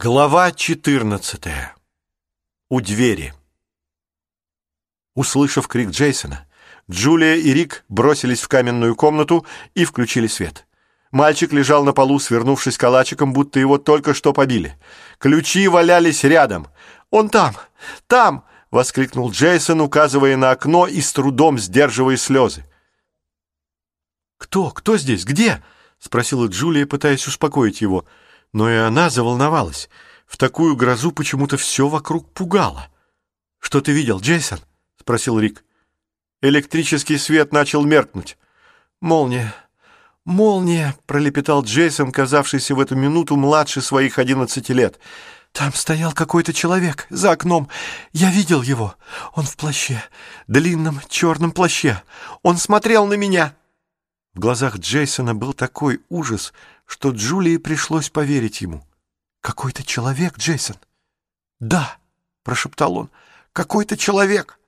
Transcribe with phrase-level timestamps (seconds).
[0.00, 1.42] Глава 14.
[2.70, 3.34] У двери.
[5.16, 6.46] Услышав крик Джейсона,
[6.88, 10.68] Джулия и Рик бросились в каменную комнату и включили свет.
[11.10, 14.78] Мальчик лежал на полу, свернувшись калачиком, будто его только что побили.
[15.18, 16.68] Ключи валялись рядом.
[17.10, 17.56] «Он там!
[18.06, 22.64] Там!»— воскликнул Джейсон, указывая на окно и с трудом сдерживая слезы.
[24.36, 24.70] «Кто?
[24.70, 25.24] Кто здесь?
[25.24, 25.60] Где?»—
[25.98, 28.04] спросила Джулия, пытаясь успокоить его—
[28.52, 29.88] но и она заволновалась.
[30.26, 32.88] В такую грозу почему-то все вокруг пугало.
[33.58, 34.60] «Что ты видел, Джейсон?»—
[35.00, 35.64] спросил Рик.
[36.40, 38.38] Электрический свет начал меркнуть.
[39.00, 39.54] «Молния!
[40.24, 45.00] Молния!»— пролепетал Джейсон, казавшийся в эту минуту младше своих одиннадцати лет.
[45.52, 47.68] «Там стоял какой-то человек за окном.
[48.12, 48.94] Я видел его.
[49.34, 50.02] Он в плаще,
[50.46, 52.02] длинном черном плаще.
[52.42, 53.54] Он смотрел на меня!»
[54.34, 56.52] В глазах Джейсона был такой ужас,
[56.88, 58.82] что Джулии пришлось поверить ему.
[59.42, 60.76] «Какой-то человек, Джейсон?»
[61.60, 61.98] «Да»,—
[62.42, 63.10] прошептал он,—
[63.52, 64.58] «какой-то человек».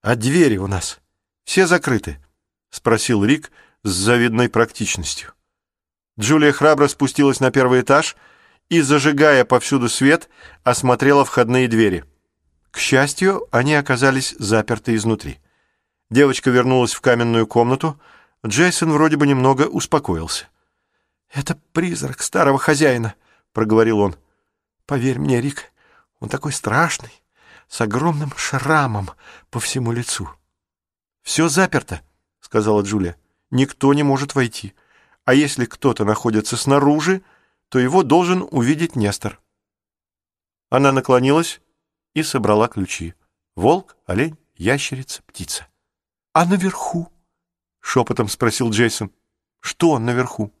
[0.00, 1.00] «А двери у нас
[1.44, 2.18] все закрыты?»—
[2.70, 3.52] спросил Рик
[3.82, 5.34] с завидной практичностью.
[6.18, 8.16] Джулия храбро спустилась на первый этаж
[8.70, 10.30] и, зажигая повсюду свет,
[10.64, 12.04] осмотрела входные двери.
[12.70, 15.38] К счастью, они оказались заперты изнутри.
[16.10, 18.00] Девочка вернулась в каменную комнату.
[18.46, 20.48] Джейсон вроде бы немного успокоился.
[21.30, 23.14] «Это призрак старого хозяина»,—
[23.52, 24.16] проговорил он.
[24.86, 25.72] «Поверь мне, Рик,
[26.20, 27.12] он такой страшный,
[27.68, 29.10] с огромным шрамом
[29.50, 30.28] по всему лицу».
[31.22, 32.00] «Все заперто»,—
[32.40, 33.16] сказала Джулия.
[33.50, 34.74] «Никто не может войти.
[35.24, 37.22] А если кто-то находится снаружи,
[37.68, 39.40] то его должен увидеть Нестор».
[40.70, 41.60] Она наклонилась
[42.14, 43.14] и собрала ключи.
[43.54, 45.66] Волк, олень, ящерица, птица.
[46.32, 47.12] «А наверху?»—
[47.80, 49.10] шепотом спросил Джейсон.
[49.60, 50.52] «Что наверху?»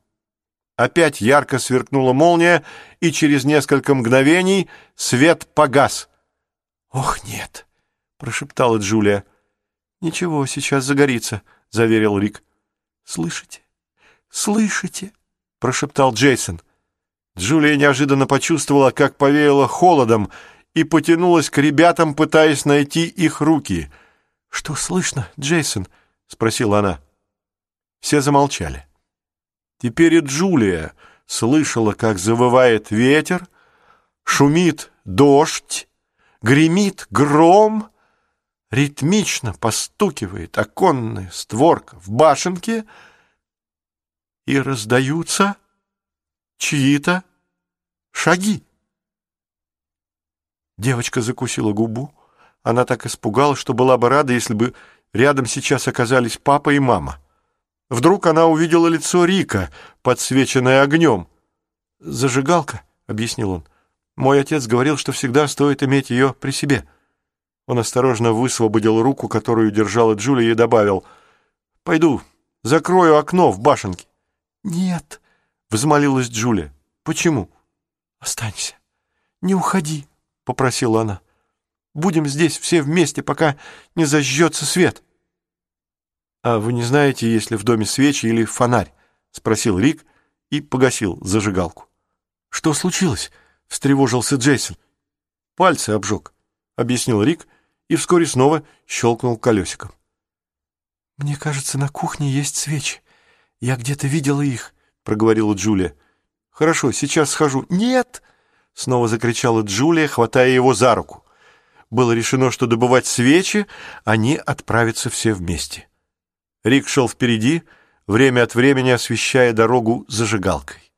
[0.78, 2.62] Опять ярко сверкнула молния,
[3.00, 6.08] и через несколько мгновений свет погас.
[6.92, 7.66] «Ох, нет!»—
[8.16, 9.24] прошептала Джулия.
[10.00, 12.44] «Ничего, сейчас загорится»,— заверил Рик.
[13.02, 13.62] «Слышите?
[14.30, 15.12] Слышите?»—
[15.58, 16.60] прошептал Джейсон.
[17.36, 20.30] Джулия неожиданно почувствовала, как повеяло холодом,
[20.74, 23.90] и потянулась к ребятам, пытаясь найти их руки.
[24.48, 25.88] «Что слышно, Джейсон?»—
[26.28, 27.00] спросила она.
[27.98, 28.87] Все замолчали.
[29.78, 30.92] Теперь и Джулия
[31.26, 33.46] слышала, как завывает ветер,
[34.24, 35.88] шумит дождь,
[36.42, 37.90] гремит гром,
[38.70, 42.84] ритмично постукивает оконная створка в башенке,
[44.46, 45.56] и раздаются
[46.56, 47.22] чьи-то
[48.12, 48.64] шаги.
[50.78, 52.14] Девочка закусила губу.
[52.62, 54.74] Она так испугалась, что была бы рада, если бы
[55.12, 57.20] рядом сейчас оказались папа и мама.
[57.90, 59.70] Вдруг она увидела лицо Рика,
[60.02, 61.26] подсвеченное огнем.
[62.00, 63.64] «Зажигалка»,— объяснил он.
[64.16, 66.86] «Мой отец говорил, что всегда стоит иметь ее при себе».
[67.66, 71.04] Он осторожно высвободил руку, которую держала Джулия, и добавил.
[71.82, 72.20] «Пойду,
[72.62, 74.06] закрою окно в башенке».
[74.64, 75.20] «Нет»,—
[75.70, 76.72] взмолилась Джулия.
[77.04, 77.50] «Почему?»
[78.20, 78.74] «Останься.
[79.40, 80.06] Не уходи»,—
[80.44, 81.20] попросила она.
[81.94, 83.56] «Будем здесь все вместе, пока
[83.94, 85.02] не зажжется свет».
[86.42, 88.92] «А вы не знаете, есть ли в доме свечи или фонарь?»—
[89.32, 90.04] спросил Рик
[90.50, 91.88] и погасил зажигалку.
[92.48, 93.30] «Что случилось?»—
[93.66, 94.76] встревожился Джейсон.
[95.56, 96.32] «Пальцы обжег»,—
[96.76, 97.46] объяснил Рик
[97.88, 99.92] и вскоре снова щелкнул колесиком.
[101.16, 103.02] «Мне кажется, на кухне есть свечи.
[103.60, 104.72] Я где-то видела их»,—
[105.02, 105.96] проговорила Джулия.
[106.50, 107.66] «Хорошо, сейчас схожу».
[107.68, 108.22] «Нет!»—
[108.74, 111.24] снова закричала Джулия, хватая его за руку.
[111.90, 113.66] Было решено, что добывать свечи
[114.04, 115.87] они отправятся все вместе.
[116.68, 117.62] Рик шел впереди,
[118.06, 120.92] время от времени освещая дорогу зажигалкой.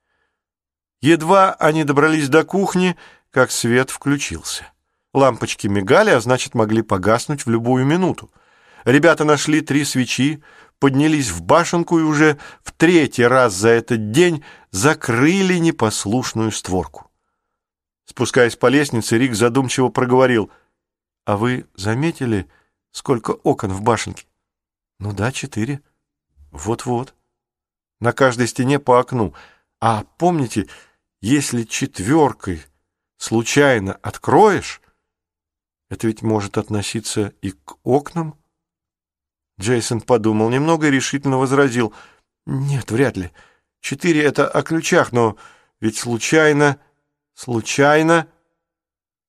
[1.00, 2.96] Едва они добрались до кухни,
[3.30, 4.64] как свет включился.
[5.14, 8.30] Лампочки мигали, а значит, могли погаснуть в любую минуту.
[8.84, 10.42] Ребята нашли три свечи,
[10.78, 17.10] поднялись в башенку и уже в третий раз за этот день закрыли непослушную створку.
[18.06, 20.50] Спускаясь по лестнице, Рик задумчиво проговорил.
[21.26, 22.48] «А вы заметили,
[22.90, 24.29] сколько окон в башенке?»
[25.00, 25.82] Ну да, четыре.
[26.50, 27.14] Вот-вот.
[28.00, 29.34] На каждой стене по окну.
[29.80, 30.68] А помните,
[31.22, 32.62] если четверкой
[33.16, 34.82] случайно откроешь,
[35.88, 38.38] это ведь может относиться и к окнам?
[39.58, 41.94] Джейсон подумал немного и решительно возразил.
[42.44, 43.32] Нет, вряд ли.
[43.80, 45.36] Четыре— это о ключах, но
[45.80, 46.78] ведь случайно...
[47.34, 48.28] Случайно...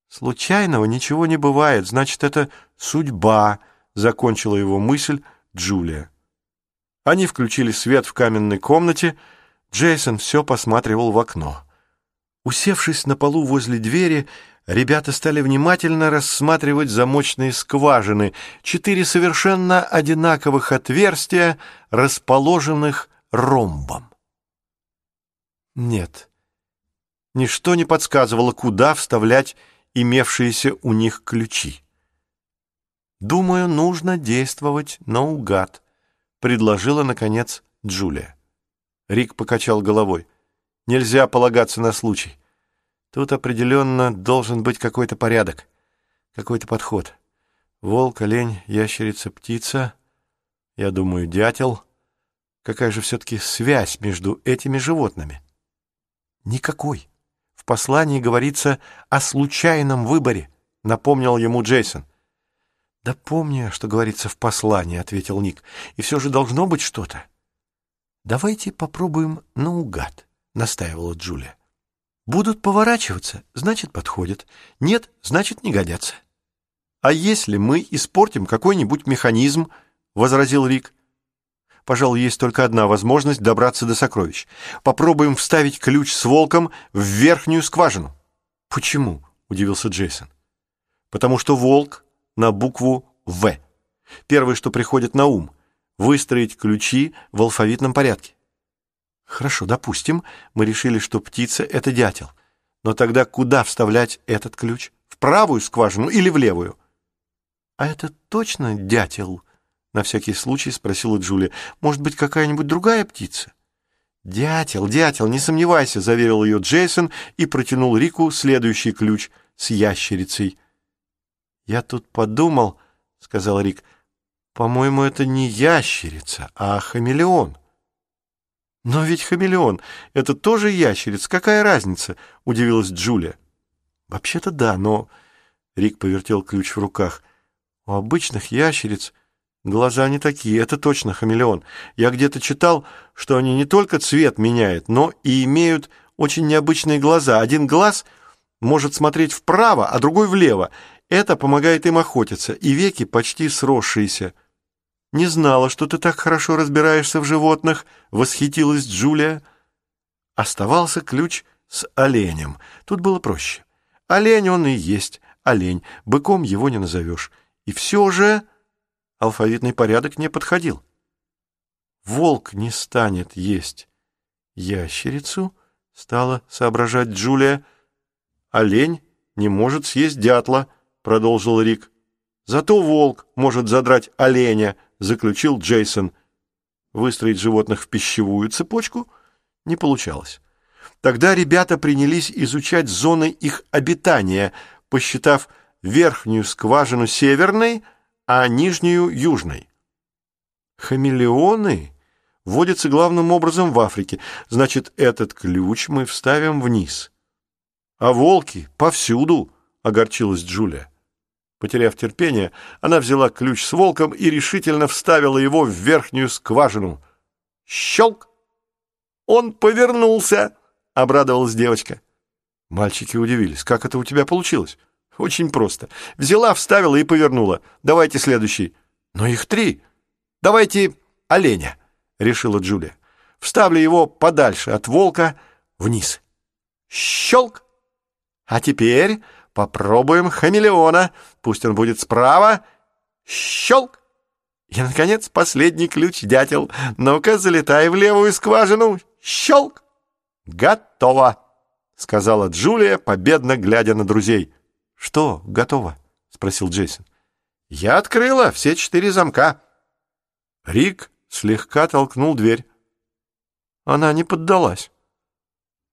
[0.08, 3.60] Случайного ничего не бывает, значит, это судьба,—
[3.94, 5.22] закончила его мысль,
[5.56, 6.10] Джулия.
[7.04, 9.16] Они включили свет в каменной комнате.
[9.72, 11.64] Джейсон все посматривал в окно.
[12.44, 14.26] Усевшись на полу возле двери,
[14.66, 18.32] ребята стали внимательно рассматривать замочные скважины,
[18.62, 21.58] четыре совершенно одинаковых отверстия,
[21.90, 24.10] расположенных ромбом.
[25.74, 26.28] Нет,
[27.34, 29.56] ничто не подсказывало, куда вставлять
[29.94, 31.82] имевшиеся у них ключи.
[33.22, 35.80] «Думаю, нужно действовать наугад»,—
[36.40, 38.36] предложила, наконец, Джулия.
[39.06, 40.26] Рик покачал головой.
[40.88, 42.36] «Нельзя полагаться на случай.
[43.12, 45.68] Тут определенно должен быть какой-то порядок,
[46.34, 47.14] какой-то подход.
[47.80, 49.94] Волк, олень, ящерица, птица,
[50.76, 51.84] я думаю, дятел.
[52.64, 55.40] Какая же все-таки связь между этими животными?»
[56.42, 57.08] «Никакой.
[57.54, 58.80] В послании говорится
[59.10, 60.50] о случайном выборе»,—
[60.82, 62.04] напомнил ему Джейсон.
[63.04, 65.62] «Да помню, что говорится в послании»,— ответил Ник.
[65.96, 67.24] «И все же должно быть что-то».
[68.24, 71.56] «Давайте попробуем наугад»,— настаивала Джулия.
[72.26, 74.46] «Будут поворачиваться, значит, подходят.
[74.78, 76.14] Нет, значит, не годятся».
[77.00, 79.72] «А если мы испортим какой-нибудь механизм?»—
[80.14, 80.94] возразил Рик.
[81.84, 84.46] «Пожалуй, есть только одна возможность добраться до сокровищ.
[84.84, 88.16] Попробуем вставить ключ с волком в верхнюю скважину».
[88.68, 90.28] «Почему?»— удивился Джейсон.
[91.10, 92.04] «Потому что волк
[92.36, 93.56] на букву «В».
[94.26, 95.50] Первое, что приходит на ум—
[95.98, 98.34] выстроить ключи в алфавитном порядке.
[99.24, 100.24] Хорошо, допустим,
[100.54, 102.30] мы решили, что птица— это дятел.
[102.84, 104.92] Но тогда куда вставлять этот ключ?
[105.08, 106.78] В правую скважину или в левую?
[107.76, 109.42] А это точно дятел?
[109.94, 111.50] На всякий случай спросила Джулия.
[111.80, 113.52] Может быть, какая-нибудь другая птица?
[114.24, 120.58] «Дятел, дятел, не сомневайся»,— заверил ее Джейсон и протянул Рику следующий ключ с ящерицей.
[121.72, 122.78] «Я тут подумал»,—
[123.18, 123.82] сказал Рик,—
[124.52, 127.56] «по-моему, это не ящерица, а хамелеон».
[128.84, 129.80] «Но ведь хамелеон—
[130.12, 131.30] это тоже ящерица.
[131.30, 133.38] Какая разница?»— удивилась Джулия.
[134.08, 135.08] «Вообще-то да, но...»—
[135.74, 137.22] Рик повертел ключ в руках.
[137.86, 139.14] «У обычных ящериц
[139.64, 140.60] глаза не такие.
[140.60, 141.64] Это точно хамелеон.
[141.96, 142.84] Я где-то читал,
[143.14, 145.88] что они не только цвет меняют, но и имеют
[146.18, 147.40] очень необычные глаза.
[147.40, 148.04] Один глаз
[148.62, 150.70] может смотреть вправо, а другой влево,
[151.12, 154.32] это помогает им охотиться, и веки почти сросшиеся.
[155.12, 159.42] «Не знала, что ты так хорошо разбираешься в животных»,— восхитилась Джулия.
[160.36, 162.56] Оставался ключ с оленем.
[162.86, 163.62] Тут было проще.
[164.08, 167.30] Олень он и есть олень, быком его не назовешь.
[167.66, 168.42] И все же
[169.18, 170.82] алфавитный порядок не подходил.
[172.06, 173.86] Волк не станет есть
[174.54, 175.54] ящерицу,
[175.92, 177.66] стала соображать Джулия.
[178.50, 179.02] Олень
[179.36, 180.68] не может съесть дятла——
[181.02, 181.90] продолжил Рик.
[182.46, 186.12] «Зато волк может задрать оленя»,— заключил Джейсон.
[186.92, 189.08] Выстроить животных в пищевую цепочку
[189.64, 190.40] не получалось.
[191.00, 194.52] Тогда ребята принялись изучать зоны их обитания,
[194.88, 195.48] посчитав
[195.82, 197.82] верхнюю скважину северной,
[198.26, 199.68] а нижнюю— южной.
[200.78, 201.92] Хамелеоны
[202.44, 207.12] водятся главным образом в Африке, значит, этот ключ мы вставим вниз.
[207.98, 209.50] А волки повсюду,—
[209.82, 210.91] огорчилась Джулия.
[211.62, 212.50] Потеряв терпение,
[212.80, 217.00] она взяла ключ с волком и решительно вставила его в верхнюю скважину.
[217.64, 218.28] Щелк!
[219.26, 220.56] Он повернулся,
[220.92, 222.00] обрадовалась девочка.
[222.68, 223.62] Мальчики удивились.
[223.62, 224.76] Как это у тебя получилось?
[225.18, 225.88] Очень просто.
[226.16, 227.62] Взяла, вставила и повернула.
[227.84, 228.74] Давайте следующий.
[229.14, 229.82] Но их три.
[230.42, 230.96] Давайте
[231.28, 231.78] оленя,
[232.18, 232.96] решила Джулия.
[233.38, 235.38] Вставлю его подальше от волка
[235.78, 236.22] вниз.
[236.88, 237.62] Щелк!
[238.46, 239.20] А теперь
[239.54, 241.12] Попробуем хамелеона.
[241.40, 242.64] Пусть он будет справа.
[243.24, 244.00] Щелк!
[244.68, 246.70] И, наконец, последний ключ, дятел.
[246.96, 248.98] Ну-ка, залетай в левую скважину.
[249.20, 249.84] Щелк!
[250.46, 251.38] Готово!
[251.94, 254.54] Сказала Джулия, победно глядя на друзей.
[254.94, 255.98] Что готово?
[256.30, 257.04] Спросил Джейсон.
[257.68, 259.60] Я открыла все четыре замка.
[260.64, 262.64] Рик слегка толкнул дверь.
[263.84, 264.90] Она не поддалась.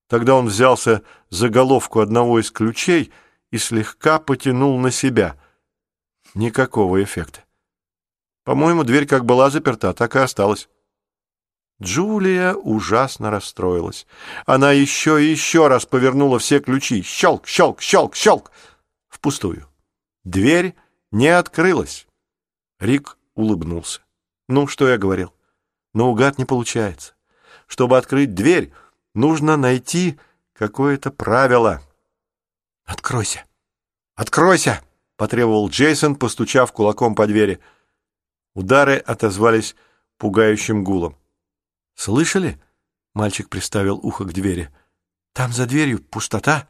[0.07, 3.11] Тогда он взялся за головку одного из ключей—
[3.51, 5.35] и слегка потянул на себя.
[6.35, 7.43] Никакого эффекта.
[8.43, 10.69] По-моему, дверь как была заперта, так и осталась.
[11.81, 14.05] Джулия ужасно расстроилась.
[14.45, 17.01] Она еще и еще раз повернула все ключи.
[17.01, 18.51] Щелк, щелк, щелк, щелк.
[19.07, 19.65] Впустую.
[20.23, 20.75] Дверь
[21.11, 22.05] не открылась.
[22.79, 24.01] Рик улыбнулся.
[24.47, 25.33] Ну, что я говорил?
[25.93, 27.13] Наугад не получается.
[27.65, 28.73] Чтобы открыть дверь,
[29.13, 30.19] нужно найти
[30.53, 31.81] какое-то правило—
[32.89, 33.45] «Откройся!
[34.15, 34.81] Откройся!»—
[35.15, 37.59] потребовал Джейсон, постучав кулаком по двери.
[38.55, 39.75] Удары отозвались
[40.17, 41.15] пугающим гулом.
[41.93, 42.59] «Слышали?»—
[43.13, 44.71] мальчик приставил ухо к двери.
[45.33, 46.67] Там за дверью пустота.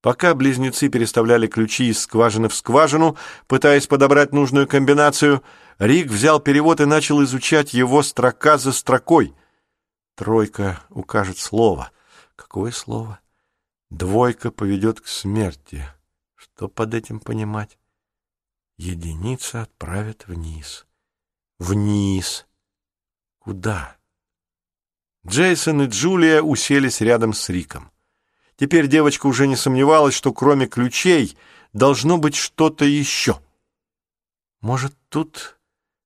[0.00, 5.44] Пока близнецы переставляли ключи из скважины в скважину, пытаясь подобрать нужную комбинацию,
[5.78, 9.32] Рик взял перевод и начал изучать его строка за строкой.
[10.16, 11.92] Тройка укажет слово.
[12.34, 13.20] Какое слово?
[13.92, 15.86] Двойка поведет к смерти.
[16.34, 17.78] Что под этим понимать?
[18.78, 20.86] Единица отправит вниз.
[21.58, 22.46] Вниз.
[23.38, 23.98] Куда?
[25.26, 27.92] Джейсон и Джулия уселись рядом с Риком.
[28.56, 31.36] Теперь девочка уже не сомневалась, что кроме ключей
[31.74, 33.42] должно быть что-то еще.
[34.62, 35.60] Может, тут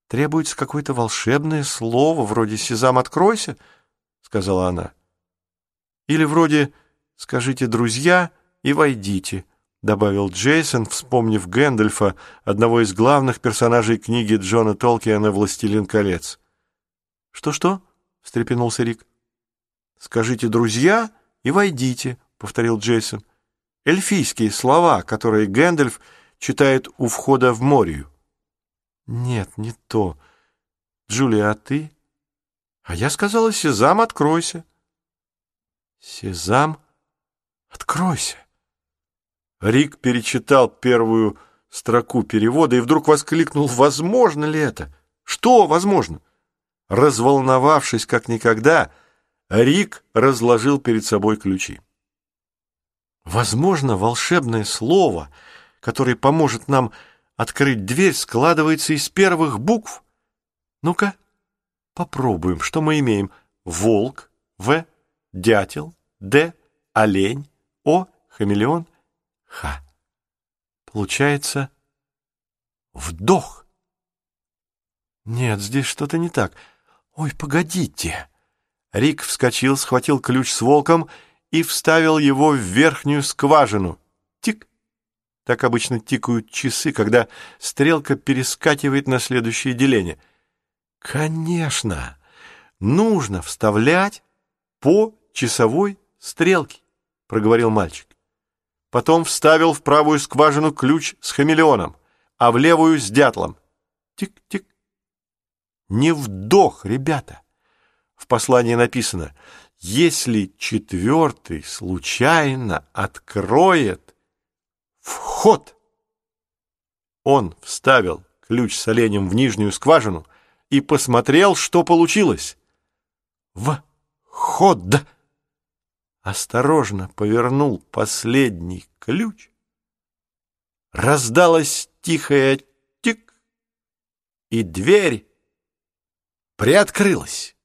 [0.09, 3.57] требуется какое-то волшебное слово, вроде «Сезам, откройся»,—
[4.23, 4.93] сказала она.
[6.09, 6.73] Или вроде
[7.17, 8.31] «Скажите, друзья,
[8.63, 9.45] и войдите»,—
[9.83, 16.39] добавил Джейсон, вспомнив Гэндальфа, одного из главных персонажей книги Джона Толкиана «Властелин колец».
[17.33, 17.83] «Что-что?»—
[18.23, 19.07] встрепенулся Рик.
[19.99, 21.11] «Скажите, друзья,
[21.43, 23.25] и войдите»,— повторил Джейсон.
[23.87, 26.01] «Эльфийские слова, которые Гэндальф
[26.39, 28.11] читает у входа в Морию».
[29.07, 30.19] «Нет, не то.
[31.11, 31.91] Джулия, а ты?»
[32.83, 34.65] «А я сказала, Сезам, откройся».
[35.99, 36.79] «Сезам,
[37.77, 38.37] откройся».
[39.61, 44.93] Рик перечитал первую строку перевода и вдруг воскликнул, «Возможно ли это?
[45.23, 46.21] Что возможно?»
[46.89, 48.91] Разволновавшись как никогда,
[49.49, 51.81] Рик разложил перед собой ключи.
[53.25, 55.31] Возможно, волшебное слово,
[55.81, 56.93] которое поможет нам
[57.37, 60.05] открыть дверь, складывается из первых букв.
[60.83, 61.15] Ну-ка,
[61.93, 63.33] попробуем, что мы имеем.
[63.65, 64.85] Волк, В,
[65.33, 66.55] дятел, Д,
[66.93, 67.49] олень,
[67.87, 68.85] О, хамелеон,
[69.45, 69.81] Х.
[70.87, 71.71] Получается
[72.93, 73.65] вдох.
[75.25, 76.53] Нет, здесь что-то не так.
[77.15, 78.29] Ой, погодите.
[78.93, 81.09] Рик вскочил, схватил ключ с волком
[81.53, 84.01] и вставил его в верхнюю скважину.
[84.41, 84.67] Тик!
[85.45, 87.29] Так обычно тикают часы, когда
[87.61, 90.19] стрелка перескакивает на следующее деление.
[90.99, 92.19] Конечно,
[92.81, 94.25] нужно вставлять
[94.81, 96.81] по часовой стрелке,
[97.27, 98.09] проговорил мальчик.
[98.91, 101.97] Потом вставил в правую скважину ключ с хамелеоном,
[102.39, 103.57] а в левую с дятлом.
[104.17, 104.67] Тик-тик.
[105.89, 107.43] Не вдох, ребята.
[108.15, 109.35] В послании написано
[109.79, 114.15] если четвертый случайно откроет
[115.01, 115.77] вход.
[117.25, 120.27] Он вставил ключ с оленем в нижнюю скважину
[120.71, 122.57] и посмотрел, что получилось.
[123.55, 125.07] Вход!
[126.27, 129.49] Осторожно повернул последний ключ.
[130.91, 132.65] Раздалось тихое
[133.01, 133.33] тик,
[134.51, 135.25] и дверь
[136.57, 137.56] приоткрылась.